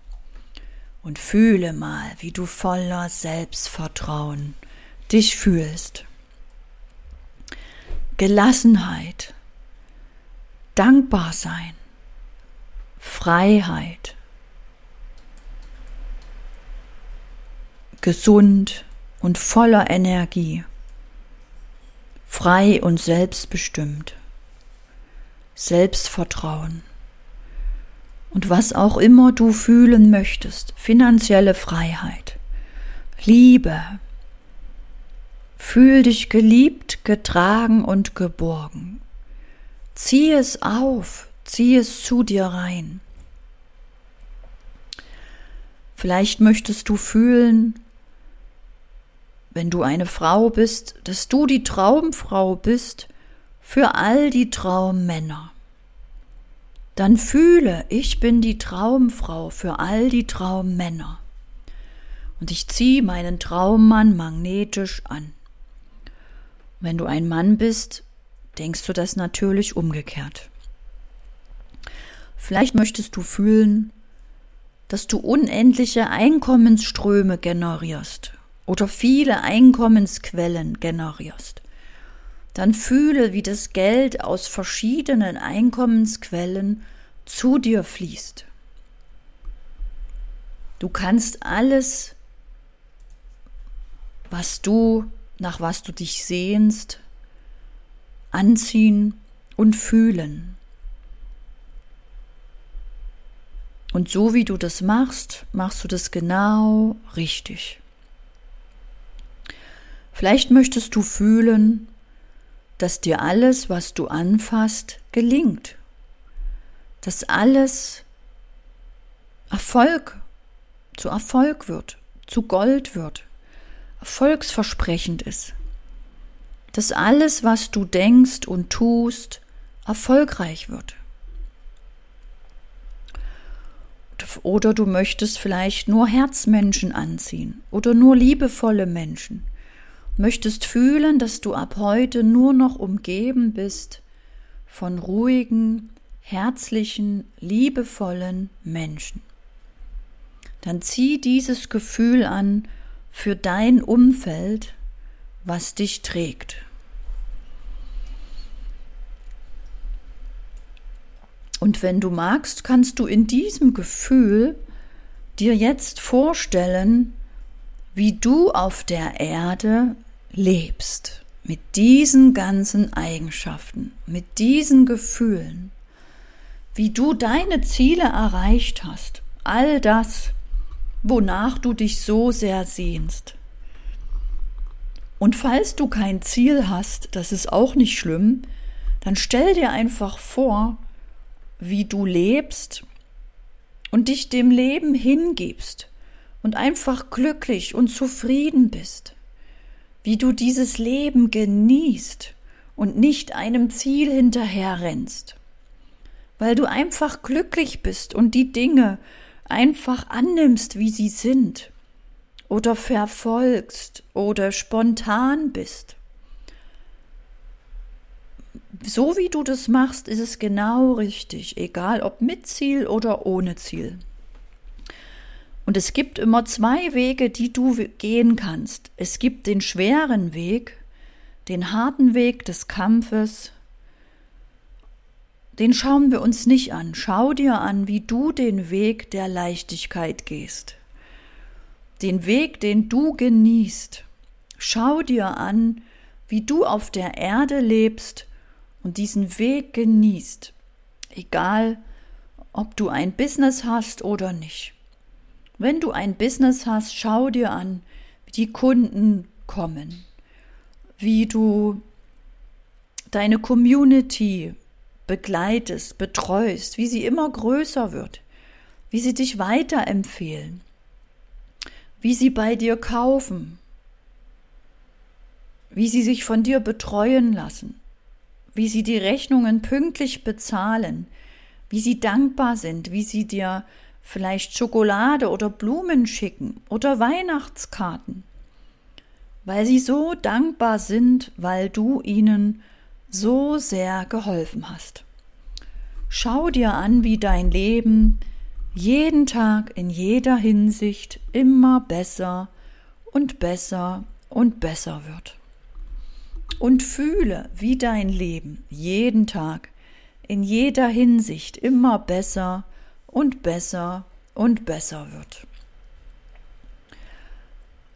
und 1.03 1.19
fühle 1.19 1.73
mal, 1.73 2.11
wie 2.19 2.33
du 2.33 2.47
voller 2.47 3.09
Selbstvertrauen 3.09 4.55
dich 5.13 5.37
fühlst. 5.37 6.05
Gelassenheit, 8.17 9.35
dankbar 10.75 11.33
sein, 11.33 11.75
Freiheit, 12.99 14.16
gesund 18.07 18.85
und 19.19 19.37
voller 19.37 19.91
Energie, 19.91 20.63
frei 22.29 22.81
und 22.81 23.01
selbstbestimmt, 23.01 24.15
Selbstvertrauen 25.57 26.83
und 28.31 28.49
was 28.49 28.73
auch 28.73 28.97
immer 28.97 29.33
du 29.33 29.53
fühlen 29.53 30.11
möchtest, 30.11 30.73
finanzielle 30.77 31.53
Freiheit, 31.53 32.39
Liebe, 33.25 33.83
fühl 35.59 36.05
dich 36.05 36.29
geliebt, 36.29 37.05
getragen 37.05 37.85
und 37.85 38.15
geborgen. 38.15 39.01
Zieh 39.97 40.31
es 40.31 40.63
auf, 40.63 41.27
zieh 41.45 41.75
es 41.75 42.05
zu 42.05 42.23
dir 42.23 42.45
rein. 42.45 43.01
Vielleicht 45.97 46.39
möchtest 46.39 46.89
du 46.89 46.97
fühlen, 46.97 47.75
wenn 49.57 49.71
du 49.71 49.83
eine 49.83 50.05
Frau 50.05 50.51
bist, 50.51 50.97
dass 51.05 51.29
du 51.29 51.47
die 51.47 51.65
Traumfrau 51.65 52.57
bist 52.57 53.09
für 53.63 53.95
all 53.95 54.29
die 54.29 54.51
Traummänner. 54.51 55.51
Dann 56.95 57.17
fühle, 57.17 57.87
ich 57.89 58.21
bin 58.21 58.43
die 58.43 58.59
Traumfrau 58.59 59.49
für 59.49 59.79
all 59.79 60.11
die 60.11 60.27
Traummänner. 60.27 61.21
Und 62.39 62.51
ich 62.51 62.69
ziehe 62.69 63.03
meinen 63.03 63.39
Traummann 63.39 64.15
magnetisch 64.15 65.01
an. 65.07 65.33
Wenn 66.81 66.99
du 66.99 67.07
ein 67.07 67.27
Mann 67.27 67.57
bist, 67.57 68.05
denkst 68.59 68.85
du 68.85 68.93
das 68.93 69.17
natürlich 69.17 69.75
umgekehrt. 69.75 70.51
Vielleicht 72.37 72.75
möchtest 72.75 73.17
du 73.17 73.23
fühlen, 73.23 73.91
dass 74.89 75.07
du 75.07 75.17
unendliche 75.17 76.11
Einkommensströme 76.11 77.39
generierst 77.39 78.36
oder 78.67 78.89
viele 78.89 79.43
Einkommensquellen 79.43 80.81
generierst, 80.81 81.63
dann 82.55 82.75
fühle, 82.75 83.33
wie 83.33 83.43
das 83.43 83.73
Geld 83.73 84.23
aus 84.23 84.49
verschiedenen 84.49 85.37
Einkommensquellen 85.37 86.83
zu 87.25 87.59
dir 87.59 87.85
fließt. 87.85 88.45
Du 90.79 90.89
kannst 90.89 91.43
alles, 91.43 92.15
was 94.31 94.61
du, 94.63 95.11
nach 95.39 95.61
was 95.61 95.83
du 95.83 95.93
dich 95.93 96.25
sehnst, 96.25 97.01
anziehen 98.31 99.15
und 99.57 99.75
fühlen. 99.75 100.57
Und 103.93 104.11
so 104.11 104.35
wie 104.35 104.45
du 104.45 104.59
das 104.59 104.83
machst, 104.83 105.47
machst 105.53 105.83
du 105.83 105.89
das 105.89 106.11
genau 106.11 106.97
richtig. 107.17 107.81
Vielleicht 110.17 110.51
möchtest 110.51 110.97
du 110.97 111.03
fühlen, 111.03 111.89
dass 112.79 113.03
dir 113.03 113.21
alles, 113.21 113.69
was 113.69 113.93
du 113.93 114.07
anfasst, 114.07 114.99
gelingt. 115.13 115.77
Dass 117.03 117.25
alles 117.25 118.03
Erfolg 119.51 120.17
zu 120.97 121.11
Erfolg 121.11 121.69
wird, 121.69 121.99
zu 122.27 122.41
Gold 122.41 122.95
wird, 122.95 123.25
erfolgsversprechend 124.01 125.21
ist. 125.21 125.53
Dass 126.73 126.93
alles, 126.93 127.45
was 127.45 127.71
du 127.71 127.85
denkst 127.85 128.47
und 128.47 128.71
tust, 128.71 129.43
erfolgreich 129.87 130.71
wird. 130.71 130.97
Oder 134.43 134.73
du 134.73 134.87
möchtest 134.87 135.39
vielleicht 135.39 135.89
nur 135.89 136.09
Herzmenschen 136.09 136.93
anziehen 136.93 137.63
oder 137.71 137.93
nur 137.93 138.17
liebevolle 138.17 138.87
Menschen 138.87 139.45
möchtest 140.17 140.65
fühlen, 140.65 141.19
dass 141.19 141.41
du 141.41 141.55
ab 141.55 141.77
heute 141.77 142.23
nur 142.23 142.53
noch 142.53 142.77
umgeben 142.77 143.53
bist 143.53 144.03
von 144.67 144.99
ruhigen, 144.99 145.91
herzlichen, 146.21 147.25
liebevollen 147.39 148.51
Menschen. 148.65 149.23
Dann 150.63 150.83
zieh 150.83 151.21
dieses 151.21 151.69
Gefühl 151.69 152.25
an 152.25 152.67
für 153.11 153.37
dein 153.37 153.83
Umfeld, 153.83 154.75
was 155.45 155.75
dich 155.75 156.03
trägt. 156.03 156.57
Und 161.61 161.83
wenn 161.83 162.01
du 162.01 162.11
magst, 162.11 162.65
kannst 162.65 162.99
du 162.99 163.07
in 163.07 163.27
diesem 163.27 163.73
Gefühl 163.73 164.57
dir 165.39 165.55
jetzt 165.55 166.01
vorstellen, 166.01 167.15
wie 167.95 168.13
du 168.13 168.51
auf 168.51 168.85
der 168.85 169.21
Erde 169.21 169.97
lebst, 170.33 171.23
mit 171.45 171.61
diesen 171.77 172.35
ganzen 172.35 172.93
Eigenschaften, 172.93 173.93
mit 174.07 174.39
diesen 174.39 174.87
Gefühlen, 174.87 175.71
wie 176.75 176.91
du 176.91 177.15
deine 177.15 177.63
Ziele 177.63 178.05
erreicht 178.05 178.85
hast, 178.85 179.23
all 179.45 179.81
das, 179.81 180.31
wonach 181.03 181.59
du 181.59 181.73
dich 181.73 182.01
so 182.01 182.33
sehr 182.33 182.65
sehnst. 182.65 183.35
Und 185.19 185.37
falls 185.37 185.77
du 185.77 185.87
kein 185.89 186.21
Ziel 186.21 186.69
hast, 186.69 187.09
das 187.13 187.33
ist 187.33 187.53
auch 187.53 187.75
nicht 187.75 187.99
schlimm, 187.99 188.43
dann 189.01 189.17
stell 189.17 189.55
dir 189.55 189.71
einfach 189.71 190.19
vor, 190.19 190.77
wie 191.59 191.85
du 191.87 192.05
lebst 192.05 192.85
und 193.91 194.09
dich 194.09 194.29
dem 194.29 194.51
Leben 194.51 194.95
hingibst 194.95 195.89
und 196.43 196.57
einfach 196.57 197.09
glücklich 197.09 197.75
und 197.75 197.89
zufrieden 197.89 198.69
bist 198.69 199.16
wie 200.07 200.17
du 200.17 200.31
dieses 200.31 200.79
Leben 200.79 201.33
genießt 201.33 202.33
und 202.77 202.97
nicht 202.97 203.35
einem 203.35 203.71
Ziel 203.71 204.09
hinterherrennst, 204.09 205.35
weil 206.39 206.55
du 206.55 206.65
einfach 206.65 207.23
glücklich 207.23 207.83
bist 207.83 208.15
und 208.15 208.31
die 208.31 208.53
Dinge 208.53 208.99
einfach 209.49 210.09
annimmst, 210.09 210.79
wie 210.79 210.91
sie 210.91 211.09
sind, 211.09 211.73
oder 212.49 212.77
verfolgst 212.77 214.05
oder 214.15 214.53
spontan 214.53 215.51
bist. 215.51 215.97
So 218.85 219.17
wie 219.17 219.29
du 219.29 219.43
das 219.43 219.67
machst, 219.67 220.07
ist 220.07 220.21
es 220.21 220.39
genau 220.39 220.93
richtig, 220.93 221.57
egal 221.57 222.03
ob 222.03 222.21
mit 222.21 222.47
Ziel 222.47 222.87
oder 222.87 223.27
ohne 223.27 223.57
Ziel. 223.57 223.99
Und 225.67 225.77
es 225.77 225.93
gibt 225.93 226.21
immer 226.21 226.45
zwei 226.45 226.95
Wege, 226.95 227.29
die 227.29 227.53
du 227.53 227.75
gehen 227.99 228.37
kannst. 228.37 228.93
Es 228.97 229.19
gibt 229.19 229.49
den 229.49 229.61
schweren 229.61 230.33
Weg, 230.33 230.79
den 231.49 231.73
harten 231.73 232.15
Weg 232.15 232.45
des 232.45 232.69
Kampfes. 232.69 233.51
Den 235.59 235.75
schauen 235.75 236.13
wir 236.13 236.23
uns 236.23 236.47
nicht 236.47 236.73
an. 236.73 236.95
Schau 236.95 237.33
dir 237.33 237.61
an, 237.61 237.89
wie 237.89 238.01
du 238.01 238.31
den 238.31 238.71
Weg 238.71 239.11
der 239.11 239.27
Leichtigkeit 239.27 240.25
gehst. 240.25 240.77
Den 242.01 242.27
Weg, 242.27 242.61
den 242.61 242.89
du 242.89 243.15
genießt. 243.15 244.05
Schau 244.59 245.03
dir 245.03 245.37
an, 245.37 245.83
wie 246.29 246.43
du 246.43 246.65
auf 246.65 246.91
der 246.93 247.17
Erde 247.17 247.59
lebst 247.59 248.27
und 248.85 248.99
diesen 248.99 249.39
Weg 249.39 249.73
genießt, 249.73 250.53
egal 251.11 251.79
ob 252.53 252.77
du 252.77 252.89
ein 252.89 253.13
Business 253.13 253.65
hast 253.65 254.03
oder 254.03 254.33
nicht. 254.33 254.76
Wenn 255.59 255.81
du 255.81 255.91
ein 255.91 256.15
Business 256.15 256.67
hast, 256.67 256.95
schau 256.95 257.31
dir 257.31 257.51
an, 257.51 257.83
wie 258.27 258.33
die 258.33 258.53
Kunden 258.53 259.27
kommen, 259.47 260.05
wie 260.99 261.27
du 261.27 261.81
deine 263.11 263.39
Community 263.39 264.55
begleitest, 265.07 265.99
betreust, 265.99 266.77
wie 266.79 266.87
sie 266.87 267.05
immer 267.05 267.31
größer 267.31 267.93
wird, 267.93 268.21
wie 268.91 269.01
sie 269.01 269.15
dich 269.15 269.39
weiterempfehlen, 269.39 270.61
wie 272.01 272.15
sie 272.15 272.31
bei 272.31 272.57
dir 272.57 272.77
kaufen, 272.77 273.59
wie 275.71 275.89
sie 275.89 276.03
sich 276.03 276.25
von 276.25 276.43
dir 276.43 276.61
betreuen 276.61 277.33
lassen, 277.33 277.81
wie 278.55 278.69
sie 278.69 278.83
die 278.83 278.99
Rechnungen 278.99 279.63
pünktlich 279.63 280.25
bezahlen, 280.25 281.07
wie 281.71 281.81
sie 281.81 282.01
dankbar 282.01 282.57
sind, 282.57 282.91
wie 282.93 283.03
sie 283.03 283.27
dir 283.27 283.65
vielleicht 284.07 284.57
Schokolade 284.57 285.31
oder 285.31 285.51
Blumen 285.51 286.07
schicken 286.07 286.61
oder 286.69 287.01
Weihnachtskarten, 287.01 288.23
weil 289.45 289.67
sie 289.67 289.81
so 289.81 290.15
dankbar 290.15 290.79
sind, 290.79 291.33
weil 291.37 291.69
du 291.69 292.01
ihnen 292.03 292.63
so 293.11 293.59
sehr 293.59 294.07
geholfen 294.07 294.71
hast. 294.71 295.05
Schau 296.09 296.51
dir 296.51 296.73
an, 296.73 297.03
wie 297.03 297.19
dein 297.19 297.51
Leben 297.51 298.21
jeden 298.77 299.27
Tag 299.27 299.73
in 299.75 299.91
jeder 299.91 300.37
Hinsicht 300.37 301.19
immer 301.33 301.81
besser 301.81 302.49
und 303.07 303.41
besser 303.41 304.05
und 304.29 304.61
besser 304.61 305.03
wird. 305.09 305.37
Und 306.61 306.85
fühle, 306.85 307.51
wie 307.57 307.77
dein 307.77 308.09
Leben 308.09 308.63
jeden 308.71 309.27
Tag 309.27 309.71
in 310.29 310.45
jeder 310.45 310.87
Hinsicht 310.87 311.57
immer 311.57 311.99
besser 311.99 312.65
und 313.17 313.43
besser 313.43 314.05
und 314.35 314.67
besser 314.67 315.11
wird. 315.11 315.47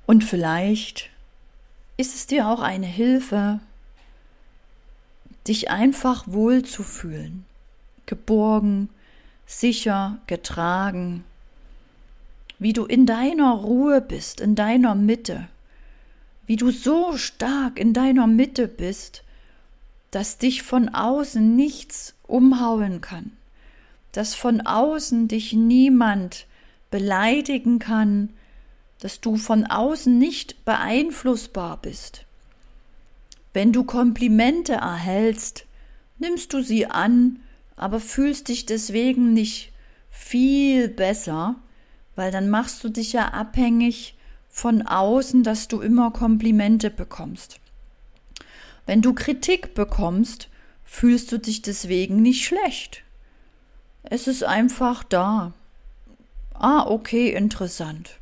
Und 0.06 0.24
vielleicht 0.24 1.10
ist 1.98 2.14
es 2.14 2.26
dir 2.26 2.48
auch 2.48 2.62
eine 2.62 2.86
Hilfe, 2.86 3.60
dich 5.46 5.68
einfach 5.68 6.24
wohlzufühlen, 6.26 7.44
geborgen, 8.06 8.88
sicher, 9.44 10.16
getragen, 10.26 11.22
wie 12.58 12.72
du 12.72 12.86
in 12.86 13.04
deiner 13.04 13.52
Ruhe 13.52 14.00
bist, 14.00 14.40
in 14.40 14.54
deiner 14.54 14.94
Mitte, 14.94 15.48
wie 16.46 16.56
du 16.56 16.70
so 16.70 17.18
stark 17.18 17.78
in 17.78 17.92
deiner 17.92 18.26
Mitte 18.26 18.68
bist, 18.68 19.22
dass 20.12 20.38
dich 20.38 20.62
von 20.62 20.88
außen 20.88 21.54
nichts 21.54 22.14
umhauen 22.26 23.02
kann, 23.02 23.32
dass 24.12 24.34
von 24.34 24.60
außen 24.60 25.28
dich 25.28 25.52
niemand 25.52 26.46
beleidigen 26.90 27.78
kann, 27.78 28.30
dass 29.00 29.20
du 29.20 29.36
von 29.36 29.64
außen 29.66 30.18
nicht 30.18 30.64
beeinflussbar 30.64 31.78
bist. 31.80 32.26
Wenn 33.52 33.72
du 33.72 33.84
Komplimente 33.84 34.74
erhältst, 34.74 35.66
nimmst 36.18 36.52
du 36.52 36.62
sie 36.62 36.86
an, 36.86 37.40
aber 37.76 37.98
fühlst 37.98 38.48
dich 38.48 38.66
deswegen 38.66 39.32
nicht 39.32 39.72
viel 40.10 40.88
besser, 40.88 41.56
weil 42.14 42.30
dann 42.30 42.50
machst 42.50 42.84
du 42.84 42.88
dich 42.88 43.12
ja 43.12 43.28
abhängig 43.28 44.16
von 44.48 44.82
außen, 44.82 45.42
dass 45.42 45.68
du 45.68 45.80
immer 45.80 46.10
Komplimente 46.10 46.90
bekommst. 46.90 47.60
Wenn 48.84 49.00
du 49.00 49.14
Kritik 49.14 49.74
bekommst, 49.74 50.48
fühlst 50.84 51.32
du 51.32 51.38
dich 51.38 51.62
deswegen 51.62 52.20
nicht 52.20 52.44
schlecht. 52.44 53.04
Es 54.10 54.26
ist 54.26 54.42
einfach 54.42 55.04
da. 55.04 55.52
Ah, 56.52 56.84
okay, 56.86 57.30
interessant. 57.30 58.18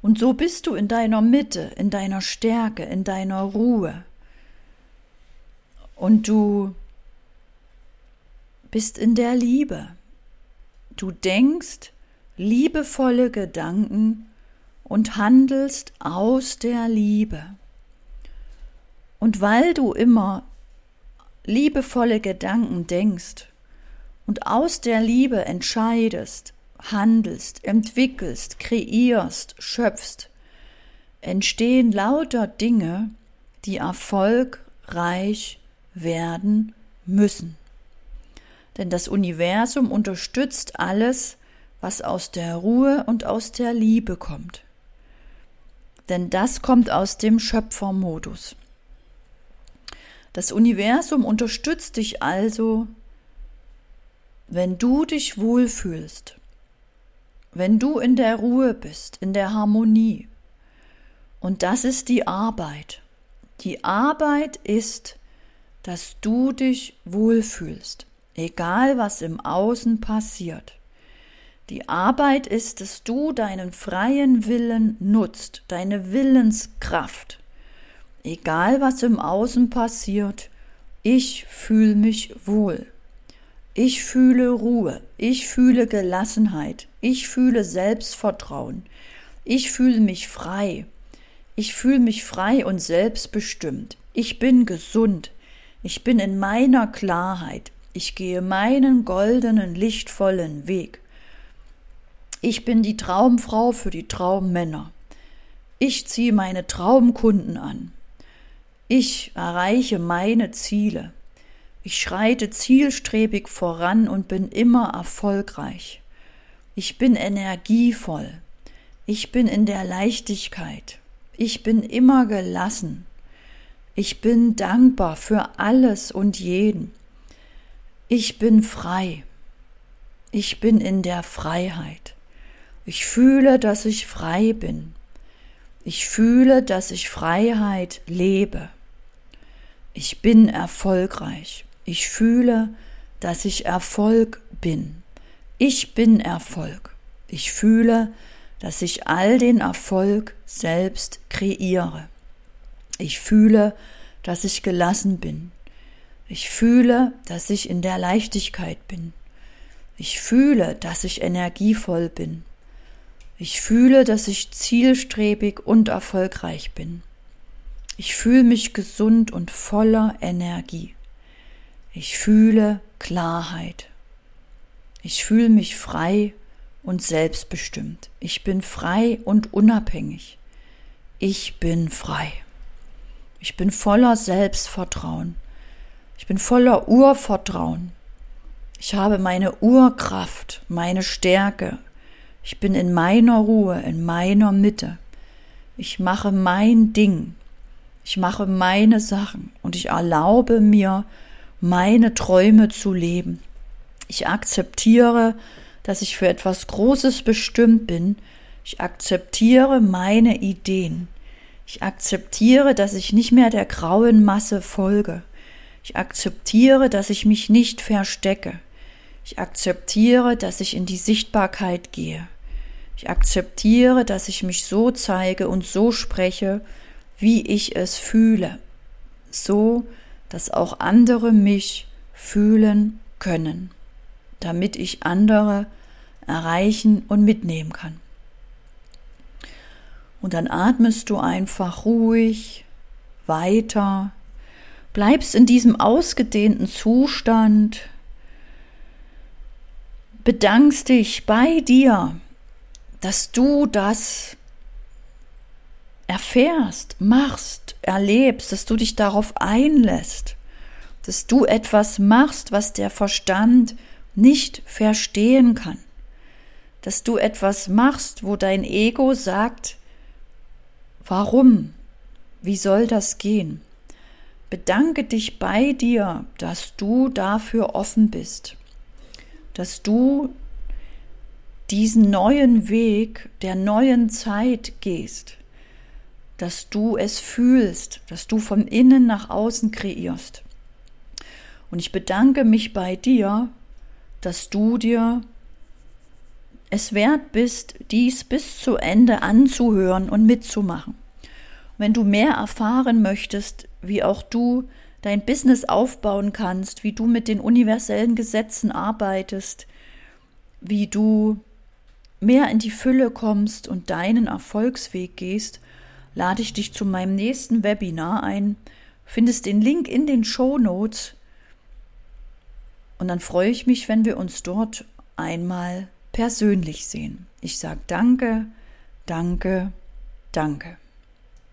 Und 0.00 0.20
so 0.20 0.34
bist 0.34 0.68
du 0.68 0.76
in 0.76 0.86
deiner 0.86 1.20
Mitte, 1.20 1.72
in 1.76 1.90
deiner 1.90 2.20
Stärke, 2.20 2.84
in 2.84 3.02
deiner 3.02 3.42
Ruhe. 3.42 4.04
Und 5.96 6.28
du 6.28 6.76
bist 8.70 8.98
in 8.98 9.16
der 9.16 9.34
Liebe. 9.34 9.88
Du 10.94 11.10
denkst 11.10 11.90
liebevolle 12.36 13.32
Gedanken 13.32 14.30
und 14.84 15.16
handelst 15.16 15.92
aus 15.98 16.58
der 16.58 16.88
Liebe. 16.88 17.42
Und 19.18 19.40
weil 19.40 19.74
du 19.74 19.92
immer 19.92 20.44
liebevolle 21.44 22.20
Gedanken 22.20 22.86
denkst 22.86 23.48
und 24.26 24.46
aus 24.46 24.80
der 24.80 25.00
Liebe 25.00 25.44
entscheidest, 25.44 26.54
handelst, 26.80 27.64
entwickelst, 27.64 28.58
kreierst, 28.58 29.54
schöpfst, 29.58 30.28
entstehen 31.20 31.92
lauter 31.92 32.46
Dinge, 32.46 33.10
die 33.64 33.76
erfolgreich 33.76 35.58
werden 35.94 36.74
müssen. 37.06 37.56
Denn 38.76 38.90
das 38.90 39.08
Universum 39.08 39.90
unterstützt 39.90 40.78
alles, 40.80 41.36
was 41.80 42.02
aus 42.02 42.30
der 42.30 42.56
Ruhe 42.56 43.04
und 43.06 43.24
aus 43.24 43.52
der 43.52 43.72
Liebe 43.72 44.16
kommt. 44.16 44.62
Denn 46.08 46.28
das 46.30 46.60
kommt 46.60 46.90
aus 46.90 47.18
dem 47.18 47.38
Schöpfermodus. 47.38 48.56
Das 50.32 50.50
Universum 50.50 51.24
unterstützt 51.24 51.96
dich 51.96 52.22
also, 52.22 52.88
wenn 54.46 54.78
du 54.78 55.04
dich 55.04 55.38
wohlfühlst, 55.38 56.36
wenn 57.52 57.78
du 57.78 57.98
in 57.98 58.16
der 58.16 58.36
Ruhe 58.36 58.74
bist, 58.74 59.18
in 59.20 59.32
der 59.32 59.52
Harmonie. 59.52 60.28
Und 61.40 61.62
das 61.62 61.84
ist 61.84 62.08
die 62.08 62.26
Arbeit. 62.26 63.02
Die 63.60 63.84
Arbeit 63.84 64.56
ist, 64.64 65.18
dass 65.82 66.16
du 66.20 66.52
dich 66.52 66.96
wohlfühlst, 67.04 68.06
egal 68.34 68.98
was 68.98 69.22
im 69.22 69.40
Außen 69.40 70.00
passiert. 70.00 70.74
Die 71.70 71.88
Arbeit 71.88 72.46
ist, 72.46 72.80
dass 72.80 73.04
du 73.04 73.32
deinen 73.32 73.72
freien 73.72 74.46
Willen 74.46 74.96
nutzt, 75.00 75.62
deine 75.68 76.12
Willenskraft. 76.12 77.38
Egal 78.22 78.80
was 78.80 79.02
im 79.02 79.18
Außen 79.18 79.70
passiert, 79.70 80.50
ich 81.02 81.44
fühle 81.46 81.94
mich 81.94 82.34
wohl. 82.46 82.86
Ich 83.76 84.04
fühle 84.04 84.50
Ruhe, 84.50 85.00
ich 85.18 85.48
fühle 85.48 85.88
Gelassenheit, 85.88 86.86
ich 87.00 87.26
fühle 87.26 87.64
Selbstvertrauen, 87.64 88.86
ich 89.44 89.72
fühle 89.72 89.98
mich 89.98 90.28
frei, 90.28 90.86
ich 91.56 91.74
fühle 91.74 91.98
mich 91.98 92.22
frei 92.22 92.64
und 92.64 92.80
selbstbestimmt, 92.80 93.96
ich 94.12 94.38
bin 94.38 94.64
gesund, 94.64 95.32
ich 95.82 96.04
bin 96.04 96.20
in 96.20 96.38
meiner 96.38 96.86
Klarheit, 96.86 97.72
ich 97.94 98.14
gehe 98.14 98.42
meinen 98.42 99.04
goldenen, 99.04 99.74
lichtvollen 99.74 100.68
Weg. 100.68 101.00
Ich 102.42 102.64
bin 102.64 102.84
die 102.84 102.96
Traumfrau 102.96 103.72
für 103.72 103.90
die 103.90 104.06
Traummänner. 104.06 104.92
Ich 105.80 106.06
ziehe 106.06 106.32
meine 106.32 106.68
Traumkunden 106.68 107.56
an. 107.56 107.90
Ich 108.86 109.32
erreiche 109.34 109.98
meine 109.98 110.52
Ziele. 110.52 111.12
Ich 111.86 112.00
schreite 112.00 112.48
zielstrebig 112.48 113.46
voran 113.46 114.08
und 114.08 114.26
bin 114.26 114.48
immer 114.48 114.94
erfolgreich. 114.94 116.00
Ich 116.74 116.96
bin 116.96 117.14
energievoll. 117.14 118.40
Ich 119.04 119.32
bin 119.32 119.46
in 119.46 119.66
der 119.66 119.84
Leichtigkeit. 119.84 120.98
Ich 121.36 121.62
bin 121.62 121.82
immer 121.82 122.24
gelassen. 122.24 123.04
Ich 123.94 124.22
bin 124.22 124.56
dankbar 124.56 125.16
für 125.16 125.58
alles 125.58 126.10
und 126.10 126.40
jeden. 126.40 126.90
Ich 128.08 128.38
bin 128.38 128.62
frei. 128.62 129.22
Ich 130.30 130.60
bin 130.60 130.80
in 130.80 131.02
der 131.02 131.22
Freiheit. 131.22 132.14
Ich 132.86 133.04
fühle, 133.04 133.58
dass 133.58 133.84
ich 133.84 134.06
frei 134.06 134.54
bin. 134.54 134.94
Ich 135.84 136.08
fühle, 136.08 136.62
dass 136.62 136.90
ich 136.90 137.10
Freiheit 137.10 138.00
lebe. 138.06 138.70
Ich 139.92 140.22
bin 140.22 140.48
erfolgreich. 140.48 141.66
Ich 141.84 142.08
fühle, 142.08 142.70
dass 143.20 143.44
ich 143.44 143.66
Erfolg 143.66 144.40
bin. 144.60 145.02
Ich 145.58 145.94
bin 145.94 146.20
Erfolg. 146.20 146.94
Ich 147.28 147.52
fühle, 147.52 148.12
dass 148.60 148.82
ich 148.82 149.06
all 149.06 149.38
den 149.38 149.60
Erfolg 149.60 150.34
selbst 150.46 151.20
kreiere. 151.28 152.08
Ich 152.98 153.20
fühle, 153.20 153.74
dass 154.22 154.44
ich 154.44 154.62
gelassen 154.62 155.18
bin. 155.18 155.52
Ich 156.28 156.48
fühle, 156.48 157.12
dass 157.26 157.50
ich 157.50 157.68
in 157.68 157.82
der 157.82 157.98
Leichtigkeit 157.98 158.88
bin. 158.88 159.12
Ich 159.96 160.20
fühle, 160.20 160.74
dass 160.74 161.04
ich 161.04 161.22
energievoll 161.22 162.08
bin. 162.08 162.44
Ich 163.38 163.60
fühle, 163.60 164.04
dass 164.04 164.28
ich 164.28 164.50
zielstrebig 164.50 165.66
und 165.66 165.88
erfolgreich 165.88 166.72
bin. 166.72 167.02
Ich 167.96 168.14
fühle 168.14 168.44
mich 168.44 168.74
gesund 168.74 169.32
und 169.32 169.50
voller 169.50 170.16
Energie. 170.20 170.94
Ich 171.96 172.18
fühle 172.18 172.80
Klarheit. 172.98 173.88
Ich 175.02 175.24
fühle 175.24 175.48
mich 175.48 175.76
frei 175.76 176.34
und 176.82 177.00
selbstbestimmt. 177.00 178.10
Ich 178.18 178.42
bin 178.42 178.62
frei 178.62 179.20
und 179.24 179.52
unabhängig. 179.52 180.36
Ich 181.20 181.60
bin 181.60 181.88
frei. 181.88 182.32
Ich 183.38 183.56
bin 183.56 183.70
voller 183.70 184.16
Selbstvertrauen. 184.16 185.36
Ich 186.18 186.26
bin 186.26 186.38
voller 186.38 186.88
Urvertrauen. 186.88 187.92
Ich 188.80 188.96
habe 188.96 189.18
meine 189.18 189.54
Urkraft, 189.62 190.62
meine 190.66 191.04
Stärke. 191.04 191.78
Ich 192.42 192.58
bin 192.58 192.74
in 192.74 192.92
meiner 192.92 193.38
Ruhe, 193.38 193.80
in 193.82 194.04
meiner 194.04 194.50
Mitte. 194.50 194.98
Ich 195.76 196.00
mache 196.00 196.32
mein 196.32 196.92
Ding. 196.92 197.36
Ich 198.04 198.16
mache 198.16 198.46
meine 198.46 198.98
Sachen 198.98 199.52
und 199.62 199.76
ich 199.76 199.90
erlaube 199.90 200.60
mir, 200.60 201.04
meine 201.64 202.12
Träume 202.12 202.68
zu 202.68 202.92
leben. 202.92 203.42
Ich 204.06 204.28
akzeptiere, 204.28 205.34
dass 205.82 206.02
ich 206.02 206.18
für 206.18 206.28
etwas 206.28 206.66
Großes 206.66 207.22
bestimmt 207.22 207.86
bin. 207.86 208.16
Ich 208.66 208.82
akzeptiere 208.82 209.80
meine 209.80 210.42
Ideen. 210.42 211.08
Ich 211.66 211.82
akzeptiere, 211.82 212.74
dass 212.74 212.92
ich 212.92 213.14
nicht 213.14 213.32
mehr 213.32 213.48
der 213.48 213.64
grauen 213.64 214.26
Masse 214.26 214.60
folge. 214.60 215.22
Ich 215.82 215.96
akzeptiere, 215.96 216.90
dass 216.90 217.08
ich 217.08 217.24
mich 217.24 217.48
nicht 217.48 217.80
verstecke. 217.80 218.60
Ich 219.24 219.38
akzeptiere, 219.38 220.36
dass 220.36 220.60
ich 220.60 220.76
in 220.76 220.84
die 220.84 220.98
Sichtbarkeit 220.98 221.92
gehe. 221.92 222.28
Ich 222.98 223.08
akzeptiere, 223.08 224.04
dass 224.04 224.28
ich 224.28 224.42
mich 224.42 224.64
so 224.64 224.90
zeige 224.90 225.48
und 225.48 225.64
so 225.64 225.92
spreche, 225.92 226.60
wie 227.18 227.40
ich 227.40 227.74
es 227.74 227.96
fühle, 227.96 228.58
so 229.30 229.86
dass 230.34 230.50
auch 230.50 230.80
andere 230.80 231.30
mich 231.30 231.86
fühlen 232.12 232.98
können, 233.20 233.70
damit 234.40 234.74
ich 234.74 235.04
andere 235.04 235.66
erreichen 236.26 237.04
und 237.06 237.24
mitnehmen 237.24 237.72
kann. 237.72 238.00
Und 240.20 240.34
dann 240.34 240.50
atmest 240.50 241.08
du 241.08 241.18
einfach 241.18 241.84
ruhig 241.84 242.64
weiter, 243.28 244.10
bleibst 244.92 245.36
in 245.36 245.46
diesem 245.46 245.78
ausgedehnten 245.78 246.66
Zustand, 246.66 247.88
bedankst 250.24 250.88
dich 250.88 251.26
bei 251.26 251.60
dir, 251.60 252.16
dass 253.00 253.30
du 253.30 253.66
das 253.66 254.36
erfährst, 256.06 256.96
machst, 257.00 257.76
erlebst, 257.82 258.52
dass 258.52 258.64
du 258.64 258.76
dich 258.76 258.96
darauf 258.96 259.36
einlässt, 259.36 260.36
dass 261.04 261.26
du 261.26 261.44
etwas 261.44 261.98
machst, 261.98 262.52
was 262.52 262.72
der 262.72 262.90
Verstand 262.90 263.74
nicht 264.14 264.62
verstehen 264.64 265.54
kann, 265.54 265.78
dass 266.82 267.02
du 267.02 267.16
etwas 267.16 267.68
machst, 267.68 268.24
wo 268.24 268.36
dein 268.36 268.64
Ego 268.64 269.14
sagt, 269.14 269.76
warum, 271.04 271.74
wie 272.42 272.56
soll 272.56 272.86
das 272.86 273.18
gehen? 273.18 273.60
Bedanke 274.50 275.04
dich 275.04 275.38
bei 275.38 275.72
dir, 275.72 276.26
dass 276.38 276.76
du 276.76 277.08
dafür 277.08 277.74
offen 277.74 278.10
bist, 278.10 278.56
dass 279.54 279.82
du 279.82 280.34
diesen 281.70 282.10
neuen 282.10 282.68
Weg 282.68 283.30
der 283.42 283.54
neuen 283.54 284.10
Zeit 284.10 284.74
gehst, 284.80 285.38
dass 286.38 286.68
du 286.68 286.96
es 286.96 287.20
fühlst, 287.20 288.00
dass 288.08 288.26
du 288.26 288.38
von 288.38 288.66
innen 288.66 289.06
nach 289.06 289.30
außen 289.30 289.70
kreierst. 289.70 290.42
Und 291.70 291.78
ich 291.78 291.92
bedanke 291.92 292.44
mich 292.44 292.72
bei 292.72 292.96
dir, 292.96 293.48
dass 294.20 294.50
du 294.50 294.78
dir 294.78 295.20
es 296.70 296.92
wert 296.92 297.32
bist, 297.32 297.74
dies 297.90 298.24
bis 298.24 298.58
zu 298.58 298.76
Ende 298.76 299.22
anzuhören 299.22 300.08
und 300.08 300.26
mitzumachen. 300.26 300.94
Wenn 301.78 301.92
du 301.92 302.04
mehr 302.04 302.32
erfahren 302.32 303.02
möchtest, 303.02 303.68
wie 303.82 304.02
auch 304.02 304.22
du 304.22 304.64
dein 305.02 305.24
Business 305.24 305.64
aufbauen 305.64 306.32
kannst, 306.32 306.82
wie 306.82 306.92
du 306.92 307.06
mit 307.06 307.28
den 307.28 307.38
universellen 307.38 308.14
Gesetzen 308.14 308.72
arbeitest, 308.72 309.66
wie 310.60 310.86
du 310.86 311.38
mehr 312.20 312.48
in 312.48 312.58
die 312.58 312.70
Fülle 312.70 313.10
kommst 313.10 313.68
und 313.68 313.90
deinen 313.90 314.26
Erfolgsweg 314.26 315.16
gehst, 315.16 315.60
lade 316.14 316.42
ich 316.42 316.52
dich 316.52 316.72
zu 316.72 316.84
meinem 316.84 317.14
nächsten 317.14 317.62
Webinar 317.62 318.22
ein. 318.22 318.56
Findest 319.04 319.46
den 319.46 319.60
Link 319.60 319.88
in 319.88 320.06
den 320.06 320.24
Show 320.24 320.58
Notes. 320.58 321.14
Und 322.98 323.08
dann 323.08 323.20
freue 323.20 323.50
ich 323.50 323.66
mich, 323.66 323.88
wenn 323.88 324.04
wir 324.04 324.16
uns 324.16 324.42
dort 324.42 324.84
einmal 325.16 325.88
persönlich 326.12 326.86
sehen. 326.86 327.26
Ich 327.40 327.58
sage 327.58 327.80
danke, 327.86 328.46
danke, 329.06 329.72
danke. 330.32 330.78